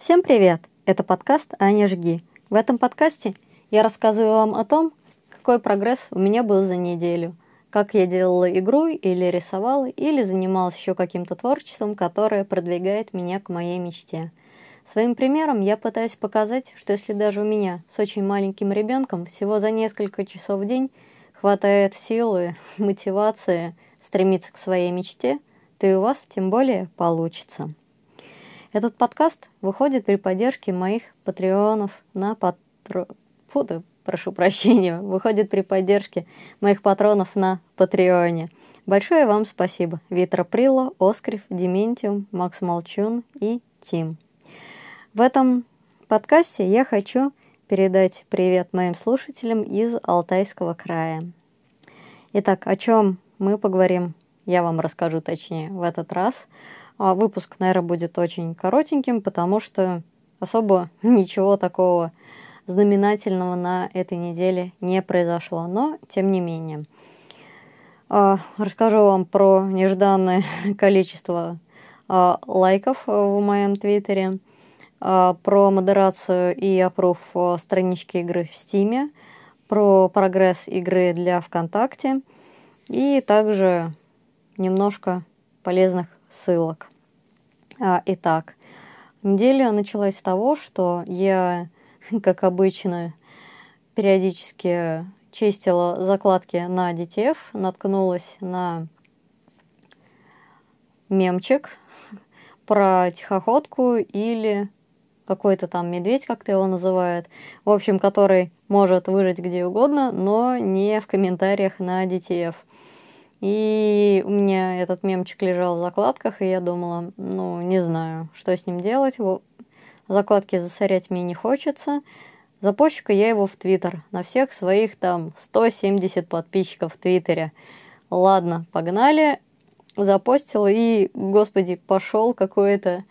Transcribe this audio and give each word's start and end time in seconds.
Всем 0.00 0.22
привет! 0.24 0.62
Это 0.84 1.04
подкаст 1.04 1.54
«Аня 1.60 1.86
Жги». 1.86 2.24
В 2.48 2.54
этом 2.54 2.78
подкасте 2.78 3.34
я 3.70 3.84
рассказываю 3.84 4.32
вам 4.32 4.56
о 4.56 4.64
том, 4.64 4.92
какой 5.28 5.60
прогресс 5.60 6.00
у 6.10 6.18
меня 6.18 6.42
был 6.42 6.64
за 6.64 6.74
неделю, 6.74 7.36
как 7.70 7.94
я 7.94 8.06
делала 8.06 8.50
игру 8.50 8.88
или 8.88 9.26
рисовала, 9.26 9.88
или 9.88 10.24
занималась 10.24 10.74
еще 10.74 10.96
каким-то 10.96 11.36
творчеством, 11.36 11.94
которое 11.94 12.44
продвигает 12.44 13.14
меня 13.14 13.38
к 13.38 13.48
моей 13.48 13.78
мечте. 13.78 14.32
Своим 14.92 15.14
примером 15.14 15.60
я 15.60 15.76
пытаюсь 15.76 16.16
показать, 16.16 16.64
что 16.74 16.92
если 16.92 17.12
даже 17.12 17.42
у 17.42 17.44
меня 17.44 17.84
с 17.88 18.00
очень 18.00 18.24
маленьким 18.24 18.72
ребенком 18.72 19.26
всего 19.26 19.60
за 19.60 19.70
несколько 19.70 20.26
часов 20.26 20.62
в 20.62 20.64
день 20.64 20.90
хватает 21.34 21.94
силы, 21.94 22.56
мотивации 22.76 23.76
стремиться 24.10 24.52
к 24.52 24.58
своей 24.58 24.90
мечте, 24.90 25.38
то 25.78 25.86
и 25.86 25.94
у 25.94 26.00
вас 26.00 26.18
тем 26.34 26.50
более 26.50 26.88
получится. 26.96 27.68
Этот 28.72 28.96
подкаст 28.96 29.48
выходит 29.60 30.04
при 30.04 30.16
поддержке 30.16 30.72
моих 30.72 31.02
патреонов 31.24 31.92
на 32.12 32.34
патро... 32.34 33.06
Фу, 33.52 33.84
прошу 34.04 34.32
прощения, 34.32 35.00
выходит 35.00 35.48
при 35.48 35.60
поддержке 35.60 36.26
моих 36.60 36.82
патронов 36.82 37.36
на 37.36 37.60
Патреоне. 37.76 38.50
Большое 38.84 39.26
вам 39.26 39.44
спасибо. 39.44 40.00
Витра 40.10 40.42
Прило, 40.42 40.92
Оскрив, 40.98 41.42
Дементиум, 41.50 42.26
Макс 42.32 42.60
Молчун 42.60 43.22
и 43.38 43.60
Тим. 43.82 44.16
В 45.14 45.20
этом 45.20 45.64
подкасте 46.08 46.68
я 46.68 46.84
хочу 46.84 47.32
передать 47.68 48.24
привет 48.28 48.72
моим 48.72 48.96
слушателям 48.96 49.62
из 49.62 49.94
Алтайского 50.02 50.74
края. 50.74 51.22
Итак, 52.32 52.66
о 52.66 52.74
чем 52.76 53.18
мы 53.40 53.58
поговорим, 53.58 54.14
я 54.46 54.62
вам 54.62 54.78
расскажу 54.78 55.20
точнее 55.20 55.70
в 55.70 55.82
этот 55.82 56.12
раз– 56.12 56.46
а 57.02 57.14
выпуск, 57.14 57.56
наверное, 57.58 57.88
будет 57.88 58.18
очень 58.18 58.54
коротеньким, 58.54 59.22
потому 59.22 59.58
что 59.58 60.02
особо 60.38 60.90
ничего 61.02 61.56
такого 61.56 62.12
знаменательного 62.66 63.54
на 63.54 63.88
этой 63.94 64.18
неделе 64.18 64.74
не 64.82 65.00
произошло. 65.00 65.66
Но, 65.66 65.96
тем 66.10 66.30
не 66.30 66.40
менее, 66.40 66.84
а, 68.10 68.40
расскажу 68.58 68.98
вам 68.98 69.24
про 69.24 69.62
нежданное 69.62 70.44
количество 70.78 71.56
а, 72.06 72.38
лайков 72.46 73.04
в 73.06 73.40
моем 73.40 73.76
твиттере, 73.76 74.38
про 74.98 75.70
модерацию 75.70 76.54
и 76.54 76.78
опруф 76.78 77.18
странички 77.56 78.18
игры 78.18 78.44
в 78.44 78.54
Стиме, 78.54 79.08
про 79.66 80.10
прогресс 80.10 80.64
игры 80.66 81.14
для 81.14 81.40
ВКонтакте 81.40 82.20
и 82.90 83.20
также 83.20 83.92
немножко 84.56 85.22
полезных 85.62 86.08
ссылок. 86.28 86.88
А, 87.78 88.02
итак, 88.04 88.56
неделя 89.22 89.70
началась 89.70 90.18
с 90.18 90.22
того, 90.22 90.56
что 90.56 91.04
я, 91.06 91.68
как 92.22 92.42
обычно, 92.42 93.14
периодически 93.94 95.06
чистила 95.30 96.04
закладки 96.04 96.56
на 96.56 96.92
DTF, 96.92 97.36
наткнулась 97.52 98.36
на 98.40 98.88
мемчик 101.08 101.70
про 102.66 103.12
тихоходку 103.12 103.94
или 103.94 104.68
какой-то 105.26 105.68
там 105.68 105.92
медведь, 105.92 106.26
как-то 106.26 106.50
его 106.50 106.66
называют, 106.66 107.28
в 107.64 107.70
общем, 107.70 108.00
который 108.00 108.50
может 108.66 109.06
выжить 109.06 109.38
где 109.38 109.64
угодно, 109.64 110.10
но 110.10 110.58
не 110.58 111.00
в 111.00 111.06
комментариях 111.06 111.78
на 111.78 112.04
DTF. 112.04 112.56
И 113.40 114.22
у 114.26 114.30
меня 114.30 114.82
этот 114.82 115.02
мемчик 115.02 115.40
лежал 115.42 115.76
в 115.76 115.80
закладках, 115.80 116.42
и 116.42 116.50
я 116.50 116.60
думала, 116.60 117.12
ну, 117.16 117.62
не 117.62 117.82
знаю, 117.82 118.28
что 118.34 118.54
с 118.54 118.66
ним 118.66 118.80
делать. 118.80 119.16
Закладки 120.08 120.58
засорять 120.58 121.08
мне 121.08 121.22
не 121.22 121.34
хочется. 121.34 122.02
Запущу-ка 122.60 123.12
я 123.12 123.28
его 123.28 123.46
в 123.46 123.56
Твиттер. 123.56 124.02
На 124.10 124.22
всех 124.22 124.52
своих 124.52 124.96
там 124.96 125.32
170 125.44 126.28
подписчиков 126.28 126.94
в 126.94 126.98
Твиттере. 126.98 127.52
Ладно, 128.10 128.66
погнали. 128.72 129.40
Запостил 129.96 130.66
и, 130.66 131.10
господи, 131.14 131.76
пошел 131.76 132.34
какой-то... 132.34 133.04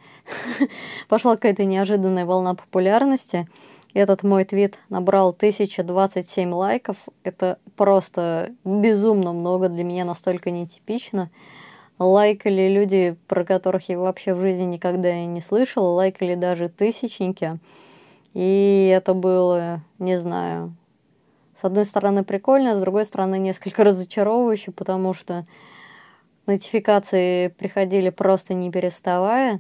Пошла 1.10 1.36
какая-то 1.36 1.66
неожиданная 1.66 2.26
волна 2.26 2.54
популярности. 2.54 3.48
Этот 3.94 4.22
мой 4.24 4.46
твит 4.46 4.78
набрал 4.90 5.30
1027 5.30 6.54
лайков. 6.54 6.98
Это 7.24 7.58
просто 7.76 8.52
безумно 8.64 9.34
много, 9.34 9.68
для 9.68 9.84
меня 9.84 10.06
настолько 10.06 10.52
нетипично. 10.52 11.32
Лайкали 11.98 12.70
люди, 12.70 13.18
про 13.28 13.44
которых 13.44 13.90
я 13.90 14.00
вообще 14.00 14.34
в 14.34 14.42
жизни 14.42 14.64
никогда 14.64 15.12
и 15.12 15.26
не 15.26 15.42
слышала, 15.42 15.90
лайкали 15.90 16.36
даже 16.36 16.70
тысячники. 16.70 17.60
И 18.34 18.94
это 18.96 19.14
было, 19.14 19.82
не 19.98 20.18
знаю, 20.18 20.76
с 21.60 21.66
одной 21.66 21.86
стороны 21.86 22.24
прикольно, 22.24 22.76
с 22.76 22.82
другой 22.82 23.06
стороны 23.06 23.40
несколько 23.40 23.84
разочаровывающе, 23.84 24.72
потому 24.72 25.14
что 25.14 25.46
нотификации 26.46 27.48
приходили 27.48 28.12
просто 28.12 28.54
не 28.54 28.72
переставая. 28.72 29.60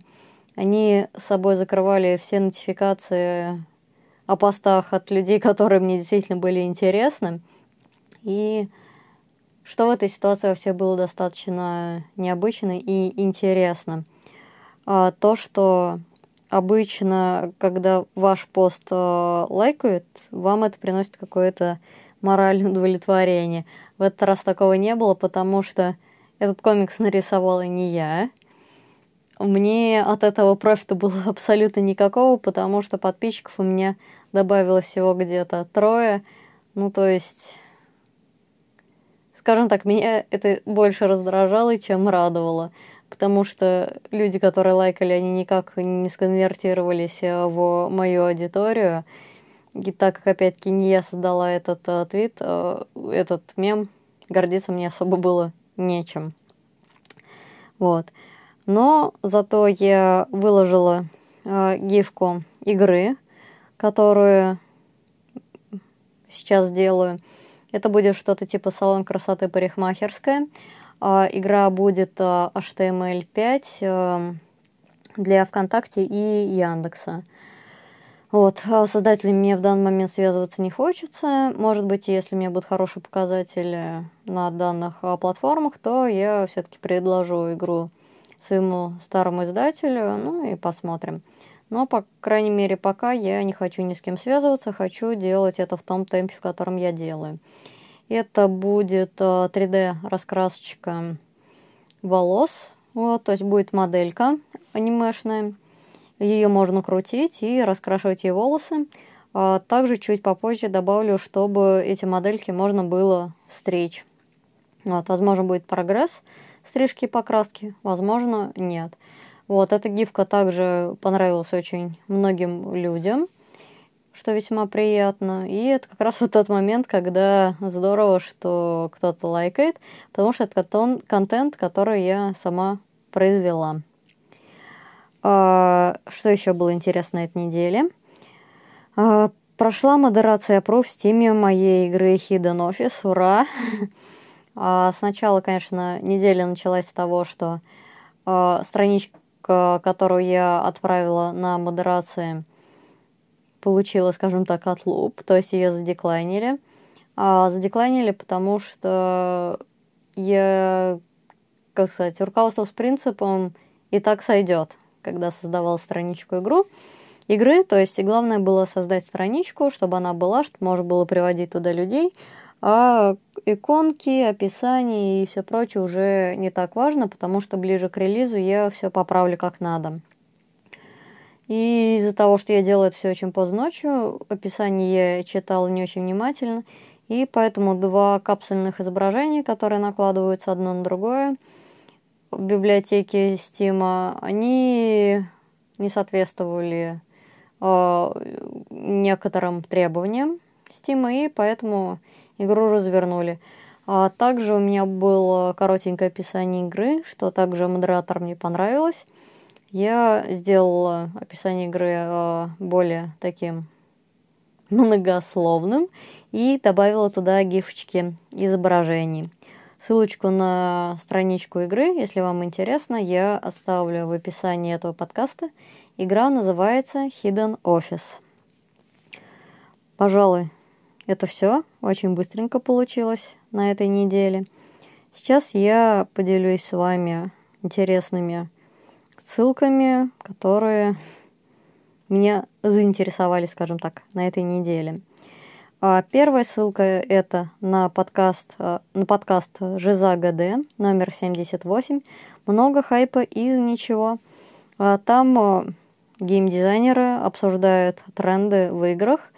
Они 0.55 1.07
с 1.17 1.23
собой 1.23 1.55
закрывали 1.55 2.19
все 2.23 2.39
нотификации 2.39 3.63
о 4.29 4.35
постах 4.35 4.93
от 4.93 5.09
людей, 5.09 5.39
которые 5.39 5.79
мне 5.79 5.97
действительно 5.97 6.37
были 6.37 6.59
интересны. 6.59 7.41
И 8.21 8.67
что 9.63 9.87
в 9.87 9.89
этой 9.89 10.07
ситуации 10.07 10.49
вообще 10.49 10.71
было 10.71 10.95
достаточно 10.95 12.03
необычно 12.15 12.77
и 12.77 13.19
интересно. 13.19 14.03
А, 14.85 15.13
то, 15.13 15.35
что 15.35 15.99
обычно, 16.47 17.53
когда 17.57 18.05
ваш 18.13 18.47
пост 18.49 18.83
э, 18.91 19.45
лайкают, 19.49 20.05
вам 20.29 20.63
это 20.63 20.77
приносит 20.77 21.17
какое-то 21.17 21.79
моральное 22.21 22.69
удовлетворение. 22.69 23.65
В 23.97 24.03
этот 24.03 24.21
раз 24.21 24.39
такого 24.41 24.73
не 24.73 24.93
было, 24.93 25.15
потому 25.15 25.63
что 25.63 25.95
этот 26.37 26.61
комикс 26.61 26.99
нарисовала 26.99 27.65
не 27.65 27.93
я. 27.93 28.29
Мне 29.39 30.03
от 30.03 30.23
этого 30.23 30.53
профита 30.53 30.93
было 30.93 31.23
абсолютно 31.25 31.79
никакого, 31.79 32.37
потому 32.37 32.83
что 32.83 32.99
подписчиков 32.99 33.53
у 33.57 33.63
меня 33.63 33.95
добавилось 34.31 34.85
всего 34.85 35.13
где-то 35.13 35.67
трое. 35.71 36.23
Ну, 36.75 36.91
то 36.91 37.07
есть, 37.07 37.57
скажем 39.37 39.69
так, 39.69 39.85
меня 39.85 40.25
это 40.29 40.61
больше 40.65 41.07
раздражало, 41.07 41.77
чем 41.77 42.09
радовало. 42.09 42.71
Потому 43.09 43.43
что 43.43 43.97
люди, 44.11 44.37
которые 44.37 44.73
лайкали, 44.73 45.13
они 45.13 45.31
никак 45.31 45.73
не 45.77 46.09
сконвертировались 46.09 47.17
э, 47.21 47.45
в 47.45 47.89
мою 47.89 48.25
аудиторию. 48.25 49.03
И 49.73 49.91
так 49.91 50.17
как, 50.17 50.27
опять-таки, 50.27 50.69
не 50.69 50.89
я 50.89 51.01
создала 51.01 51.51
этот 51.51 51.87
uh, 51.87 52.05
твит, 52.05 52.35
uh, 52.39 52.87
этот 53.11 53.43
мем, 53.55 53.87
гордиться 54.27 54.71
мне 54.71 54.87
особо 54.87 55.17
было 55.17 55.51
нечем. 55.77 56.33
Вот. 57.77 58.07
Но 58.65 59.13
зато 59.23 59.67
я 59.67 60.27
выложила 60.31 61.05
э, 61.45 61.77
гифку 61.77 62.43
игры, 62.65 63.15
которую 63.79 64.59
сейчас 66.27 66.69
делаю. 66.69 67.19
Это 67.71 67.87
будет 67.87 68.17
что-то 68.17 68.45
типа 68.45 68.71
салон 68.71 69.05
красоты 69.05 69.47
парикмахерская. 69.47 70.47
А, 70.99 71.27
игра 71.31 71.69
будет 71.69 72.11
а, 72.17 72.51
HTML5 72.53 73.63
а, 73.81 74.33
для 75.15 75.45
ВКонтакте 75.45 76.03
и 76.03 76.47
Яндекса. 76.47 77.23
Вот, 78.31 78.59
создателями 78.91 79.37
мне 79.37 79.57
в 79.57 79.61
данный 79.61 79.85
момент 79.85 80.11
связываться 80.13 80.61
не 80.61 80.69
хочется. 80.69 81.51
Может 81.55 81.85
быть, 81.85 82.07
если 82.07 82.35
у 82.35 82.37
меня 82.37 82.51
будут 82.51 82.69
хорошие 82.69 83.01
показатели 83.01 84.03
на 84.25 84.51
данных 84.51 84.99
платформах, 85.19 85.79
то 85.79 86.05
я 86.05 86.45
все-таки 86.47 86.77
предложу 86.79 87.53
игру 87.53 87.89
своему 88.45 88.93
старому 89.03 89.45
издателю, 89.45 90.17
ну 90.17 90.51
и 90.51 90.55
посмотрим. 90.55 91.23
Но, 91.69 91.85
по 91.85 92.05
крайней 92.19 92.49
мере, 92.49 92.77
пока 92.77 93.11
я 93.11 93.43
не 93.43 93.53
хочу 93.53 93.81
ни 93.83 93.93
с 93.93 94.01
кем 94.01 94.17
связываться, 94.17 94.73
хочу 94.73 95.13
делать 95.13 95.59
это 95.59 95.77
в 95.77 95.83
том 95.83 96.05
темпе, 96.05 96.35
в 96.35 96.41
котором 96.41 96.77
я 96.77 96.91
делаю. 96.91 97.39
Это 98.07 98.47
будет 98.47 99.19
3D-раскрасочка 99.19 100.91
э, 100.91 101.15
волос, 102.01 102.49
вот, 102.93 103.23
то 103.23 103.31
есть 103.31 103.43
будет 103.43 103.71
моделька 103.71 104.39
анимешная. 104.73 105.53
Ее 106.17 106.47
можно 106.47 106.81
крутить 106.81 107.41
и 107.41 107.61
раскрашивать 107.63 108.23
ей 108.23 108.31
волосы. 108.31 108.87
А 109.33 109.59
также 109.59 109.97
чуть 109.97 110.23
попозже 110.23 110.69
добавлю, 110.69 111.19
чтобы 111.19 111.83
эти 111.85 112.05
модельки 112.05 112.49
можно 112.49 112.83
было 112.83 113.33
стричь. 113.55 114.03
Вот, 114.83 115.07
возможно, 115.07 115.43
будет 115.43 115.65
прогресс 115.65 116.23
стрижки 116.69 117.05
и 117.05 117.07
покраски, 117.07 117.75
возможно, 117.83 118.51
нет. 118.55 118.93
Вот, 119.49 119.73
эта 119.73 119.89
гифка 119.89 120.25
также 120.25 120.95
понравилась 121.01 121.51
очень 121.53 121.99
многим 122.07 122.75
людям, 122.75 123.27
что 124.13 124.31
весьма 124.31 124.67
приятно. 124.67 125.49
И 125.49 125.65
это 125.65 125.89
как 125.89 125.99
раз 125.99 126.15
вот 126.21 126.31
тот 126.31 126.49
момент, 126.49 126.85
когда 126.85 127.55
здорово, 127.59 128.19
что 128.19 128.91
кто-то 128.93 129.27
лайкает, 129.27 129.77
потому 130.11 130.33
что 130.33 130.43
это 130.43 130.99
контент, 131.07 131.55
который 131.55 132.05
я 132.05 132.35
сама 132.43 132.77
произвела. 133.09 133.81
А, 135.23 135.97
что 136.07 136.29
еще 136.29 136.53
было 136.53 136.71
интересно 136.71 137.19
на 137.19 137.25
этой 137.25 137.43
неделе? 137.43 137.89
А, 138.95 139.31
прошла 139.57 139.97
модерация 139.97 140.61
пров 140.61 140.85
в 140.85 140.89
стиме 140.91 141.33
моей 141.33 141.89
игры 141.89 142.13
Hidden 142.13 142.69
Office. 142.69 142.93
Ура! 143.03 143.47
А, 144.61 144.91
сначала, 144.97 145.39
конечно, 145.39 146.01
неделя 146.01 146.45
началась 146.45 146.85
с 146.85 146.91
того, 146.91 147.23
что 147.23 147.61
страничка, 148.65 149.18
которую 149.83 150.25
я 150.25 150.61
отправила 150.61 151.31
на 151.31 151.57
модерации, 151.57 152.43
получила, 153.61 154.11
скажем 154.11 154.45
так, 154.45 154.67
отлуп, 154.67 155.23
то 155.23 155.35
есть 155.35 155.53
ее 155.53 155.71
задеклайнили. 155.71 156.59
А 157.15 157.49
задеклайнили, 157.49 158.11
потому 158.11 158.59
что 158.59 159.59
я, 160.15 160.99
как 161.73 161.91
сказать, 161.91 162.21
руководствовался 162.21 162.73
принципом 162.73 163.53
«и 163.91 163.99
так 163.99 164.21
сойдет», 164.21 164.71
когда 165.01 165.31
создавал 165.31 165.79
страничку 165.79 166.37
игру, 166.37 166.67
игры, 167.27 167.63
то 167.63 167.77
есть 167.77 167.99
и 167.99 168.03
главное 168.03 168.39
было 168.39 168.65
создать 168.65 169.05
страничку, 169.05 169.71
чтобы 169.71 169.97
она 169.97 170.13
была, 170.13 170.43
чтобы 170.43 170.65
можно 170.65 170.83
было 170.85 171.05
приводить 171.05 171.51
туда 171.51 171.71
людей, 171.71 172.13
а 172.61 173.15
иконки, 173.45 174.21
описание 174.21 175.23
и 175.23 175.27
все 175.27 175.43
прочее 175.43 175.83
уже 175.83 176.35
не 176.35 176.49
так 176.51 176.75
важно, 176.75 177.07
потому 177.07 177.41
что 177.41 177.57
ближе 177.57 177.89
к 177.89 177.97
релизу 177.97 178.37
я 178.37 178.69
все 178.69 178.89
поправлю 178.89 179.37
как 179.37 179.59
надо. 179.59 179.99
И 181.47 181.97
из-за 181.97 182.13
того, 182.13 182.37
что 182.37 182.53
я 182.53 182.61
делаю 182.61 182.89
это 182.89 182.97
все 182.97 183.09
очень 183.09 183.31
поздно 183.31 183.63
ночью, 183.63 184.21
описание 184.29 185.17
я 185.17 185.23
читала 185.23 185.67
не 185.67 185.83
очень 185.83 186.03
внимательно, 186.03 186.63
и 187.07 187.27
поэтому 187.31 187.75
два 187.75 188.19
капсульных 188.19 188.79
изображения, 188.79 189.43
которые 189.43 189.79
накладываются 189.79 190.51
одно 190.51 190.73
на 190.73 190.83
другое 190.83 191.37
в 192.29 192.41
библиотеке 192.41 193.35
Steam, 193.35 194.15
они 194.21 195.25
не 195.79 195.89
соответствовали 195.89 197.01
э, 197.61 198.11
некоторым 198.69 199.63
требованиям 199.63 200.39
Steam, 200.69 201.25
и 201.25 201.27
поэтому 201.27 201.99
игру 202.37 202.69
развернули. 202.69 203.39
А 203.87 204.09
также 204.09 204.53
у 204.53 204.59
меня 204.59 204.85
было 204.85 205.53
коротенькое 205.53 206.09
описание 206.09 206.67
игры, 206.67 207.03
что 207.09 207.31
также 207.31 207.67
модераторам 207.67 208.25
не 208.25 208.35
понравилось 208.35 209.03
я 209.71 210.25
сделала 210.29 211.11
описание 211.15 211.67
игры 211.67 211.93
э, 211.95 212.47
более 212.59 213.11
таким 213.19 213.63
многословным 214.69 215.87
и 216.31 216.59
добавила 216.61 217.09
туда 217.09 217.43
гифочки 217.43 218.15
изображений. 218.31 219.29
Ссылочку 219.79 220.29
на 220.29 220.97
страничку 221.03 221.59
игры, 221.61 221.85
если 221.85 222.19
вам 222.19 222.43
интересно, 222.43 222.95
я 222.95 223.37
оставлю 223.37 224.07
в 224.07 224.11
описании 224.11 224.75
этого 224.75 224.91
подкаста. 224.91 225.49
Игра 225.97 226.29
называется 226.29 227.05
Hidden 227.05 227.59
Office. 227.63 228.19
Пожалуй, 229.95 230.49
это 231.09 231.25
все. 231.25 231.63
Очень 231.81 232.13
быстренько 232.13 232.59
получилось 232.59 233.33
на 233.51 233.71
этой 233.71 233.87
неделе. 233.87 234.45
Сейчас 235.11 235.49
я 235.53 236.07
поделюсь 236.13 236.63
с 236.63 236.71
вами 236.71 237.31
интересными 237.63 238.47
ссылками, 239.25 240.11
которые 240.19 240.95
меня 242.09 242.45
заинтересовали, 242.61 243.47
скажем 243.47 243.79
так, 243.79 244.03
на 244.13 244.27
этой 244.27 244.43
неделе. 244.43 245.01
А 245.81 246.03
первая 246.03 246.43
ссылка 246.43 246.83
это 246.83 247.49
на 247.59 247.89
подкаст, 247.89 248.45
э, 248.59 248.79
на 248.93 249.05
подкаст 249.05 249.49
Жиза 249.77 250.15
ГД 250.15 250.67
номер 250.77 251.11
78. 251.11 252.01
Много 252.45 252.83
хайпа 252.83 253.23
из 253.23 253.57
ничего. 253.57 254.19
А 254.77 254.99
там 254.99 255.39
э, 255.39 255.71
геймдизайнеры 256.19 257.15
обсуждают 257.15 258.03
тренды 258.13 258.71
в 258.71 258.83
играх, 258.91 259.31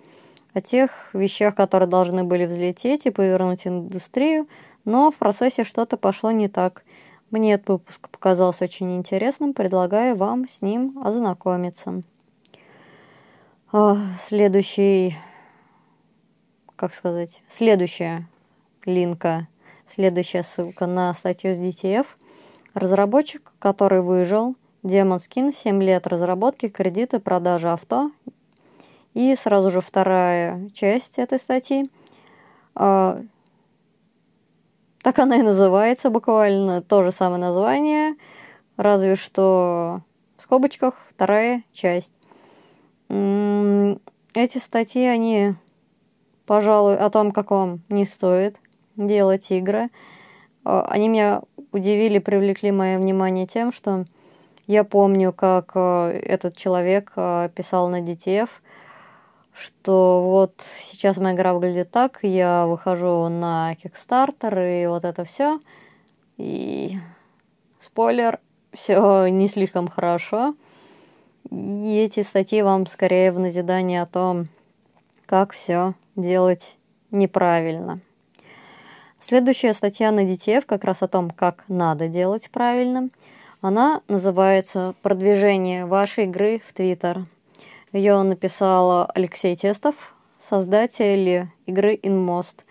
о 0.53 0.61
тех 0.61 0.91
вещах, 1.13 1.55
которые 1.55 1.87
должны 1.87 2.23
были 2.23 2.45
взлететь 2.45 3.05
и 3.05 3.11
повернуть 3.11 3.65
индустрию, 3.65 4.47
но 4.85 5.11
в 5.11 5.17
процессе 5.17 5.63
что-то 5.63 5.97
пошло 5.97 6.31
не 6.31 6.49
так. 6.49 6.83
Мне 7.29 7.53
этот 7.53 7.69
выпуск 7.69 8.09
показался 8.09 8.65
очень 8.65 8.97
интересным, 8.97 9.53
предлагаю 9.53 10.15
вам 10.15 10.49
с 10.49 10.61
ним 10.61 10.99
ознакомиться. 11.03 12.03
А, 13.71 13.97
следующий, 14.27 15.15
как 16.75 16.93
сказать, 16.93 17.41
следующая 17.49 18.27
линка, 18.85 19.47
следующая 19.87 20.43
ссылка 20.43 20.87
на 20.87 21.13
статью 21.13 21.53
с 21.53 21.57
DTF. 21.57 22.05
Разработчик, 22.73 23.53
который 23.59 24.01
выжил, 24.01 24.55
Demon 24.83 25.19
Skin, 25.19 25.53
7 25.53 25.81
лет 25.81 26.07
разработки, 26.07 26.67
кредиты, 26.67 27.19
продажи 27.19 27.69
авто. 27.69 28.11
И 29.13 29.35
сразу 29.35 29.71
же 29.71 29.81
вторая 29.81 30.69
часть 30.73 31.17
этой 31.17 31.37
статьи. 31.37 31.89
А, 32.75 33.21
так 35.01 35.19
она 35.19 35.37
и 35.37 35.41
называется 35.41 36.09
буквально, 36.09 36.81
то 36.81 37.03
же 37.03 37.11
самое 37.11 37.41
название, 37.41 38.15
разве 38.77 39.15
что 39.15 40.01
в 40.37 40.41
скобочках 40.43 40.93
вторая 41.09 41.63
часть. 41.73 42.11
Эти 43.09 44.57
статьи, 44.59 45.03
они, 45.03 45.55
пожалуй, 46.45 46.97
о 46.97 47.09
том, 47.09 47.33
как 47.33 47.51
вам 47.51 47.81
не 47.89 48.05
стоит 48.05 48.55
делать 48.95 49.51
игры. 49.51 49.89
А, 50.63 50.83
они 50.83 51.09
меня 51.09 51.41
удивили, 51.73 52.19
привлекли 52.19 52.71
мое 52.71 52.97
внимание 52.97 53.45
тем, 53.45 53.73
что 53.73 54.05
я 54.67 54.85
помню, 54.85 55.33
как 55.33 55.71
э, 55.75 56.19
этот 56.23 56.55
человек 56.55 57.11
э, 57.17 57.49
писал 57.53 57.89
на 57.89 57.99
DTF– 57.99 58.47
что 59.53 60.21
вот 60.23 60.53
сейчас 60.91 61.17
моя 61.17 61.35
игра 61.35 61.53
выглядит 61.53 61.91
так, 61.91 62.19
я 62.23 62.65
выхожу 62.65 63.27
на 63.29 63.75
Kickstarter 63.75 64.83
и 64.83 64.87
вот 64.87 65.05
это 65.05 65.23
все. 65.25 65.59
И 66.37 66.97
спойлер, 67.81 68.39
все 68.73 69.27
не 69.27 69.47
слишком 69.47 69.87
хорошо. 69.87 70.55
И 71.49 71.97
эти 71.97 72.21
статьи 72.23 72.61
вам 72.61 72.87
скорее 72.87 73.31
в 73.31 73.39
назидание 73.39 74.01
о 74.01 74.05
том, 74.05 74.45
как 75.25 75.53
все 75.53 75.93
делать 76.15 76.75
неправильно. 77.11 77.99
Следующая 79.19 79.73
статья 79.73 80.11
на 80.11 80.25
DTF 80.25 80.63
как 80.65 80.83
раз 80.83 81.03
о 81.03 81.07
том, 81.07 81.29
как 81.29 81.63
надо 81.67 82.07
делать 82.07 82.49
правильно. 82.49 83.09
Она 83.61 84.01
называется 84.07 84.95
«Продвижение 85.03 85.85
вашей 85.85 86.23
игры 86.23 86.61
в 86.67 86.73
Твиттер». 86.73 87.25
Ее 87.93 88.21
написал 88.23 89.11
Алексей 89.13 89.53
Тестов, 89.57 89.95
создатель 90.49 91.49
игры 91.65 91.95
InMost. 91.95 92.61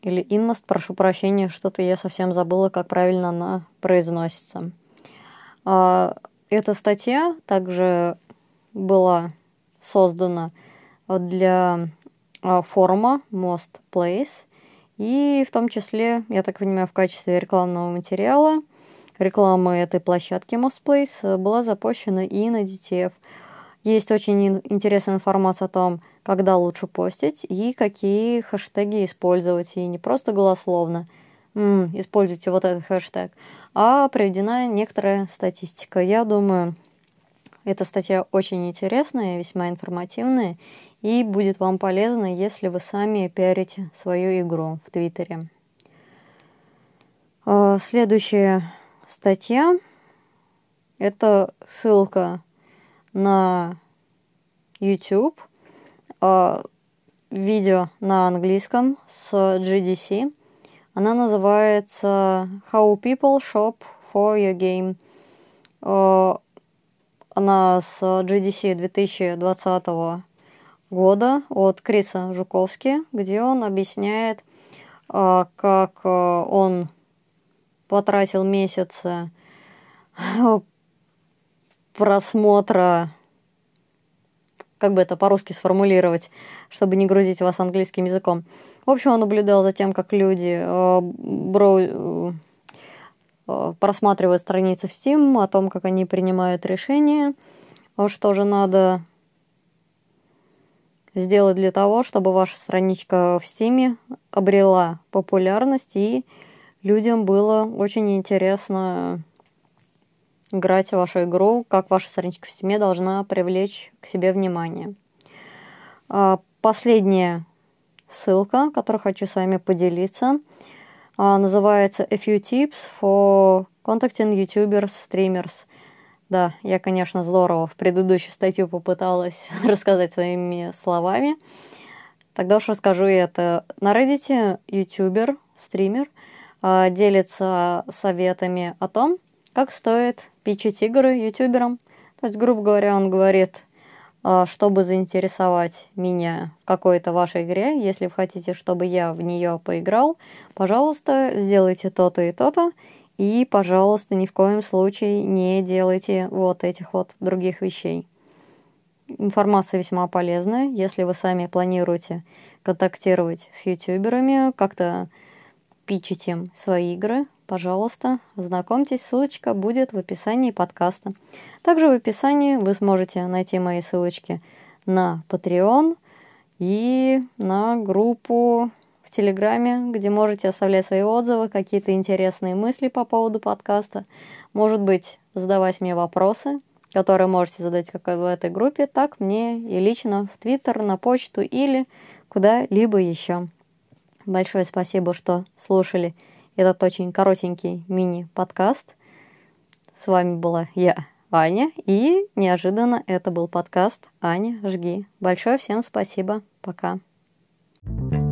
Или 0.00 0.24
InMost, 0.24 0.62
прошу 0.66 0.94
прощения, 0.94 1.50
что-то 1.50 1.82
я 1.82 1.98
совсем 1.98 2.32
забыла, 2.32 2.70
как 2.70 2.88
правильно 2.88 3.28
она 3.28 3.66
произносится. 3.82 4.70
А, 5.66 6.16
эта 6.48 6.72
статья 6.72 7.36
также 7.44 8.16
была 8.72 9.32
создана 9.82 10.50
для 11.08 11.88
а, 12.40 12.62
форума 12.62 13.20
Most 13.30 13.80
Place, 13.92 14.32
и 14.96 15.44
в 15.46 15.52
том 15.52 15.68
числе, 15.68 16.24
я 16.30 16.42
так 16.42 16.58
понимаю, 16.58 16.86
в 16.86 16.92
качестве 16.92 17.38
рекламного 17.38 17.90
материала 17.90 18.62
рекламы 19.18 19.76
этой 19.76 20.00
площадки 20.00 20.54
Most 20.54 20.80
Place 20.82 21.36
была 21.36 21.62
запущена 21.62 22.24
и 22.24 22.48
на 22.48 22.62
DTF– 22.62 23.12
есть 23.92 24.10
очень 24.10 24.60
интересная 24.64 25.14
информация 25.14 25.66
о 25.66 25.68
том, 25.68 26.00
когда 26.22 26.56
лучше 26.56 26.86
постить 26.86 27.44
и 27.48 27.72
какие 27.72 28.40
хэштеги 28.40 29.04
использовать. 29.04 29.68
И 29.76 29.86
не 29.86 29.98
просто 29.98 30.32
голословно 30.32 31.06
м 31.54 31.90
используйте 31.94 32.50
вот 32.50 32.64
этот 32.64 32.84
хэштег, 32.84 33.32
а 33.74 34.08
приведена 34.08 34.66
некоторая 34.66 35.26
статистика. 35.26 36.00
Я 36.00 36.24
думаю, 36.24 36.74
эта 37.64 37.84
статья 37.84 38.26
очень 38.32 38.68
интересная, 38.68 39.38
весьма 39.38 39.68
информативная 39.68 40.56
и 41.02 41.22
будет 41.22 41.60
вам 41.60 41.78
полезна, 41.78 42.34
если 42.34 42.68
вы 42.68 42.80
сами 42.80 43.28
пиарите 43.28 43.90
свою 44.02 44.40
игру 44.42 44.78
в 44.86 44.90
Твиттере. 44.90 45.48
А, 47.44 47.78
следующая 47.78 48.72
статья– 49.08 49.76
это 50.98 51.54
ссылка 51.68 52.42
на 53.16 53.78
YouTube, 54.78 55.40
э, 56.20 56.62
видео 57.30 57.88
на 58.00 58.28
английском 58.28 58.98
с 59.08 59.32
GDC. 59.32 60.32
Она 60.92 61.14
называется 61.14 62.48
How 62.70 63.00
People 63.00 63.40
Shop 63.40 63.76
for 64.12 64.36
Your 64.38 64.54
Game. 64.54 64.96
Э, 65.80 66.34
она 67.34 67.80
с 67.80 68.02
GDC 68.02 68.74
2020 68.74 70.22
года 70.90 71.42
от 71.48 71.80
Криса 71.80 72.34
Жуковски, 72.34 72.98
где 73.12 73.40
он 73.40 73.64
объясняет, 73.64 74.42
а, 75.08 75.48
как 75.56 76.00
а, 76.04 76.44
он 76.44 76.88
потратил 77.88 78.44
месяцы 78.44 79.30
просмотра, 81.96 83.10
как 84.78 84.94
бы 84.94 85.00
это 85.00 85.16
по-русски 85.16 85.52
сформулировать, 85.52 86.30
чтобы 86.68 86.96
не 86.96 87.06
грузить 87.06 87.40
вас 87.40 87.58
английским 87.58 88.04
языком. 88.04 88.44
В 88.84 88.90
общем, 88.90 89.12
он 89.12 89.20
наблюдал 89.20 89.62
за 89.62 89.72
тем, 89.72 89.92
как 89.92 90.12
люди 90.12 90.60
э, 90.62 91.00
бро... 91.00 91.78
э, 91.80 92.32
просматривают 93.78 94.42
страницы 94.42 94.88
в 94.88 94.90
Steam, 94.90 95.42
о 95.42 95.46
том, 95.46 95.70
как 95.70 95.84
они 95.84 96.04
принимают 96.04 96.66
решения, 96.66 97.34
что 98.08 98.34
же 98.34 98.44
надо 98.44 99.02
сделать 101.14 101.56
для 101.56 101.72
того, 101.72 102.02
чтобы 102.02 102.32
ваша 102.32 102.56
страничка 102.56 103.38
в 103.42 103.44
Steam 103.44 103.96
обрела 104.30 105.00
популярность 105.10 105.92
и 105.94 106.24
людям 106.82 107.24
было 107.24 107.64
очень 107.64 108.16
интересно 108.16 109.22
играть 110.52 110.90
в 110.90 110.96
вашу 110.96 111.24
игру, 111.24 111.64
как 111.68 111.90
ваша 111.90 112.08
страничка 112.08 112.48
в 112.48 112.50
Steam 112.50 112.78
должна 112.78 113.22
привлечь 113.24 113.92
к 114.00 114.06
себе 114.06 114.32
внимание. 114.32 114.94
А, 116.08 116.40
последняя 116.60 117.44
ссылка, 118.08 118.70
которую 118.72 119.02
хочу 119.02 119.26
с 119.26 119.34
вами 119.34 119.56
поделиться, 119.56 120.40
а, 121.16 121.38
называется 121.38 122.06
A 122.10 122.16
Few 122.16 122.40
Tips 122.40 122.76
for 123.00 123.66
Contacting 123.84 124.34
YouTubers, 124.34 124.92
Streamers. 125.08 125.52
Да, 126.28 126.54
я, 126.62 126.80
конечно, 126.80 127.22
здорово 127.22 127.66
в 127.66 127.74
предыдущую 127.74 128.32
статью 128.32 128.68
попыталась 128.68 129.38
рассказать 129.64 130.12
своими 130.12 130.72
словами. 130.82 131.36
Тогда 132.34 132.56
уж 132.56 132.68
расскажу 132.68 133.04
это. 133.04 133.64
На 133.80 133.94
Reddit 133.94 134.58
ютубер, 134.66 135.38
стример, 135.58 136.10
а, 136.60 136.90
делится 136.90 137.84
советами 137.90 138.76
о 138.78 138.88
том, 138.88 139.18
как 139.56 139.72
стоит 139.72 140.20
пичить 140.44 140.82
игры 140.82 141.14
ютуберам. 141.14 141.78
То 142.20 142.26
есть, 142.26 142.38
грубо 142.38 142.60
говоря, 142.60 142.94
он 142.94 143.08
говорит, 143.08 143.62
а, 144.22 144.44
чтобы 144.44 144.84
заинтересовать 144.84 145.88
меня 145.96 146.50
в 146.60 146.66
какой-то 146.66 147.10
вашей 147.14 147.44
игре, 147.44 147.82
если 147.82 148.04
вы 148.04 148.10
хотите, 148.10 148.52
чтобы 148.52 148.84
я 148.84 149.14
в 149.14 149.22
нее 149.22 149.58
поиграл, 149.64 150.18
пожалуйста, 150.52 151.30
сделайте 151.36 151.88
то-то 151.88 152.20
и 152.20 152.32
то-то, 152.32 152.72
и, 153.16 153.48
пожалуйста, 153.50 154.14
ни 154.14 154.26
в 154.26 154.32
коем 154.34 154.62
случае 154.62 155.22
не 155.22 155.62
делайте 155.62 156.28
вот 156.30 156.62
этих 156.62 156.92
вот 156.92 157.12
других 157.20 157.62
вещей. 157.62 158.06
Информация 159.08 159.78
весьма 159.78 160.06
полезная, 160.06 160.68
если 160.68 161.04
вы 161.04 161.14
сами 161.14 161.46
планируете 161.46 162.24
контактировать 162.62 163.48
с 163.54 163.64
ютуберами, 163.64 164.52
как-то 164.52 165.08
пичить 165.86 166.28
им 166.28 166.52
свои 166.62 166.92
игры, 166.92 167.24
пожалуйста, 167.46 168.18
знакомьтесь, 168.36 169.02
ссылочка 169.02 169.54
будет 169.54 169.92
в 169.92 169.98
описании 169.98 170.50
подкаста. 170.50 171.12
Также 171.62 171.88
в 171.88 171.92
описании 171.92 172.56
вы 172.56 172.74
сможете 172.74 173.26
найти 173.26 173.58
мои 173.58 173.80
ссылочки 173.80 174.40
на 174.84 175.22
Patreon 175.28 175.96
и 176.58 177.20
на 177.38 177.76
группу 177.76 178.70
в 179.02 179.10
Телеграме, 179.10 179.92
где 179.92 180.10
можете 180.10 180.48
оставлять 180.48 180.86
свои 180.86 181.02
отзывы, 181.02 181.48
какие-то 181.48 181.92
интересные 181.92 182.54
мысли 182.54 182.88
по 182.88 183.04
поводу 183.04 183.40
подкаста. 183.40 184.04
Может 184.52 184.80
быть, 184.80 185.18
задавать 185.34 185.80
мне 185.80 185.94
вопросы, 185.94 186.58
которые 186.92 187.28
можете 187.28 187.62
задать 187.62 187.90
как 187.90 188.06
в 188.06 188.24
этой 188.24 188.50
группе, 188.50 188.86
так 188.86 189.20
мне 189.20 189.58
и 189.58 189.78
лично 189.78 190.28
в 190.32 190.38
Твиттер, 190.38 190.82
на 190.82 190.96
почту 190.96 191.40
или 191.40 191.86
куда-либо 192.28 192.98
еще. 192.98 193.46
Большое 194.24 194.64
спасибо, 194.64 195.14
что 195.14 195.44
слушали 195.66 196.14
этот 196.56 196.82
очень 196.82 197.12
коротенький 197.12 197.84
мини-подкаст. 197.88 198.96
С 200.02 200.06
вами 200.06 200.36
была 200.36 200.68
я, 200.74 201.06
Аня, 201.30 201.70
и 201.84 202.26
неожиданно 202.34 203.02
это 203.06 203.30
был 203.30 203.48
подкаст 203.48 204.00
«Аня, 204.20 204.58
жги». 204.68 205.06
Большое 205.20 205.58
всем 205.58 205.82
спасибо. 205.82 206.42
Пока. 206.60 206.98
thank 207.84 208.12
you 208.14 208.25